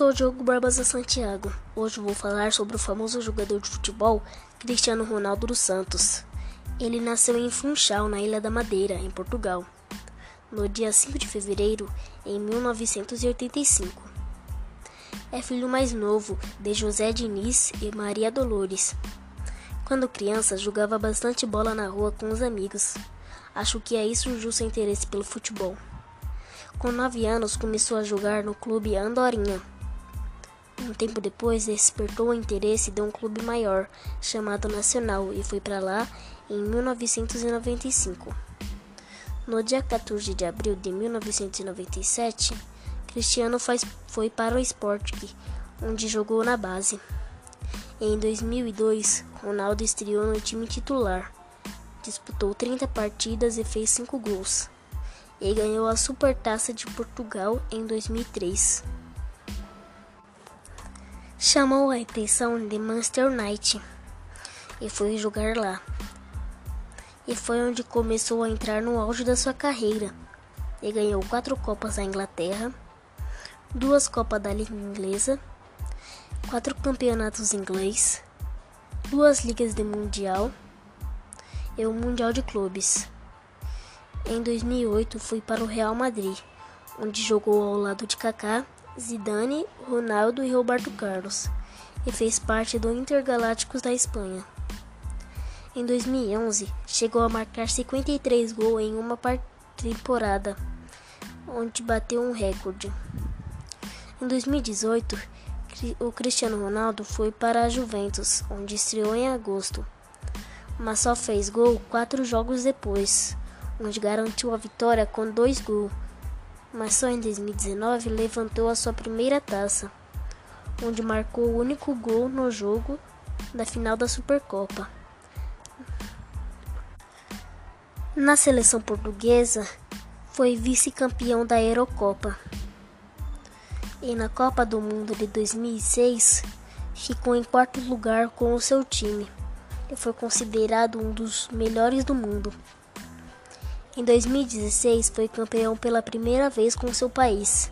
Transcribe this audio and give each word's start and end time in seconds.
Sou 0.00 0.14
Diogo 0.14 0.42
Barbosa 0.42 0.82
Santiago. 0.82 1.52
Hoje 1.76 2.00
vou 2.00 2.14
falar 2.14 2.54
sobre 2.54 2.74
o 2.74 2.78
famoso 2.78 3.20
jogador 3.20 3.60
de 3.60 3.68
futebol 3.68 4.22
Cristiano 4.58 5.04
Ronaldo 5.04 5.48
dos 5.48 5.58
Santos. 5.58 6.24
Ele 6.80 6.98
nasceu 6.98 7.38
em 7.38 7.50
Funchal, 7.50 8.08
na 8.08 8.18
Ilha 8.18 8.40
da 8.40 8.48
Madeira, 8.48 8.94
em 8.94 9.10
Portugal, 9.10 9.62
no 10.50 10.66
dia 10.66 10.90
5 10.90 11.18
de 11.18 11.28
fevereiro 11.28 11.86
em 12.24 12.40
1985. 12.40 14.02
É 15.30 15.42
filho 15.42 15.68
mais 15.68 15.92
novo 15.92 16.38
de 16.58 16.72
José 16.72 17.12
Diniz 17.12 17.70
e 17.82 17.94
Maria 17.94 18.32
Dolores. 18.32 18.96
Quando 19.84 20.08
criança, 20.08 20.56
jogava 20.56 20.98
bastante 20.98 21.44
bola 21.44 21.74
na 21.74 21.88
rua 21.88 22.10
com 22.10 22.30
os 22.30 22.40
amigos. 22.40 22.94
Acho 23.54 23.78
que 23.78 23.98
aí 23.98 24.16
surgiu 24.16 24.50
seu 24.50 24.66
interesse 24.66 25.06
pelo 25.06 25.24
futebol. 25.24 25.76
Com 26.78 26.90
nove 26.90 27.26
anos, 27.26 27.54
começou 27.54 27.98
a 27.98 28.02
jogar 28.02 28.42
no 28.42 28.54
clube 28.54 28.96
Andorinha. 28.96 29.60
Um 30.90 30.92
tempo 30.92 31.20
depois, 31.20 31.66
despertou 31.66 32.30
o 32.30 32.34
interesse 32.34 32.90
de 32.90 33.00
um 33.00 33.12
clube 33.12 33.42
maior, 33.42 33.88
chamado 34.20 34.68
Nacional, 34.68 35.32
e 35.32 35.40
foi 35.40 35.60
para 35.60 35.78
lá 35.78 36.08
em 36.50 36.60
1995. 36.60 38.34
No 39.46 39.62
dia 39.62 39.84
14 39.84 40.34
de 40.34 40.44
abril 40.44 40.74
de 40.74 40.90
1997, 40.90 42.56
Cristiano 43.06 43.58
foi 44.08 44.28
para 44.28 44.56
o 44.56 44.58
Sporting, 44.58 45.28
onde 45.80 46.08
jogou 46.08 46.42
na 46.42 46.56
base. 46.56 47.00
Em 48.00 48.18
2002, 48.18 49.24
Ronaldo 49.44 49.84
estreou 49.84 50.26
no 50.26 50.40
time 50.40 50.66
titular. 50.66 51.32
Disputou 52.02 52.52
30 52.52 52.88
partidas 52.88 53.58
e 53.58 53.62
fez 53.62 53.90
5 53.90 54.18
gols 54.18 54.68
e 55.40 55.54
ganhou 55.54 55.86
a 55.86 55.94
Supertaça 55.94 56.72
de 56.72 56.84
Portugal 56.86 57.62
em 57.70 57.86
2003. 57.86 58.82
Chamou 61.42 61.90
a 61.90 61.96
atenção 61.96 62.68
de 62.68 62.78
Manchester 62.78 63.28
United 63.28 63.80
e 64.78 64.90
foi 64.90 65.16
jogar 65.16 65.56
lá. 65.56 65.80
E 67.26 67.34
foi 67.34 67.62
onde 67.62 67.82
começou 67.82 68.42
a 68.42 68.50
entrar 68.50 68.82
no 68.82 69.00
auge 69.00 69.24
da 69.24 69.34
sua 69.34 69.54
carreira. 69.54 70.14
E 70.82 70.92
ganhou 70.92 71.24
quatro 71.30 71.56
Copas 71.56 71.96
da 71.96 72.02
Inglaterra, 72.02 72.70
duas 73.74 74.06
Copas 74.06 74.42
da 74.42 74.52
Liga 74.52 74.74
Inglesa, 74.74 75.40
quatro 76.50 76.74
campeonatos 76.74 77.54
inglês, 77.54 78.22
duas 79.08 79.42
ligas 79.42 79.74
de 79.74 79.82
Mundial 79.82 80.50
e 81.78 81.86
o 81.86 81.92
Mundial 81.94 82.34
de 82.34 82.42
Clubes. 82.42 83.08
Em 84.26 84.42
2008 84.42 85.18
foi 85.18 85.40
para 85.40 85.64
o 85.64 85.66
Real 85.66 85.94
Madrid, 85.94 86.38
onde 86.98 87.22
jogou 87.22 87.62
ao 87.62 87.78
lado 87.78 88.06
de 88.06 88.18
Kaká, 88.18 88.66
Zidane, 88.98 89.66
Ronaldo 89.88 90.42
e 90.42 90.52
Roberto 90.52 90.90
Carlos, 90.92 91.48
e 92.06 92.12
fez 92.12 92.38
parte 92.38 92.78
do 92.78 92.92
Intergalácticos 92.92 93.82
da 93.82 93.92
Espanha. 93.92 94.44
Em 95.74 95.84
2011, 95.84 96.72
chegou 96.86 97.22
a 97.22 97.28
marcar 97.28 97.68
53 97.68 98.52
gols 98.52 98.82
em 98.82 98.94
uma 98.96 99.18
temporada, 99.76 100.56
onde 101.46 101.82
bateu 101.82 102.22
um 102.22 102.32
recorde. 102.32 102.92
Em 104.20 104.26
2018, 104.26 105.18
o 105.98 106.12
Cristiano 106.12 106.62
Ronaldo 106.62 107.04
foi 107.04 107.30
para 107.30 107.64
a 107.64 107.68
Juventus, 107.68 108.42
onde 108.50 108.74
estreou 108.74 109.14
em 109.14 109.28
agosto, 109.28 109.86
mas 110.78 111.00
só 111.00 111.14
fez 111.14 111.48
gol 111.48 111.80
quatro 111.90 112.24
jogos 112.24 112.64
depois 112.64 113.36
onde 113.80 113.98
garantiu 113.98 114.52
a 114.52 114.56
vitória 114.56 115.06
com 115.06 115.30
dois 115.30 115.60
gols, 115.60 115.90
mas 116.72 116.94
só 116.94 117.08
em 117.08 117.20
2019 117.20 118.08
levantou 118.08 118.68
a 118.68 118.74
sua 118.74 118.92
primeira 118.92 119.40
taça, 119.40 119.90
onde 120.82 121.02
marcou 121.02 121.44
o 121.44 121.58
único 121.58 121.94
gol 121.94 122.28
no 122.28 122.50
jogo 122.50 122.98
da 123.54 123.64
final 123.64 123.96
da 123.96 124.06
Supercopa. 124.06 124.88
Na 128.14 128.36
seleção 128.36 128.80
portuguesa, 128.80 129.66
foi 130.32 130.56
vice-campeão 130.56 131.44
da 131.44 131.62
Eurocopa. 131.62 132.38
E 134.02 134.14
na 134.14 134.28
Copa 134.28 134.64
do 134.64 134.80
Mundo 134.80 135.14
de 135.14 135.26
2006, 135.26 136.42
ficou 136.94 137.34
em 137.34 137.44
quarto 137.44 137.80
lugar 137.80 138.28
com 138.30 138.54
o 138.54 138.60
seu 138.60 138.84
time 138.84 139.28
e 139.90 139.96
foi 139.96 140.12
considerado 140.12 141.00
um 141.00 141.10
dos 141.10 141.48
melhores 141.48 142.04
do 142.04 142.14
mundo. 142.14 142.52
Em 144.00 144.02
2016 144.02 145.12
foi 145.14 145.28
campeão 145.28 145.76
pela 145.76 146.00
primeira 146.00 146.48
vez 146.48 146.74
com 146.74 146.90
seu 146.90 147.10
país, 147.10 147.70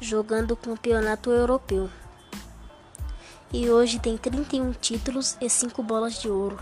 jogando 0.00 0.50
o 0.50 0.56
campeonato 0.56 1.30
europeu. 1.30 1.88
E 3.52 3.70
hoje 3.70 4.00
tem 4.00 4.18
31 4.18 4.72
títulos 4.72 5.36
e 5.40 5.48
5 5.48 5.80
bolas 5.80 6.20
de 6.20 6.28
ouro. 6.28 6.58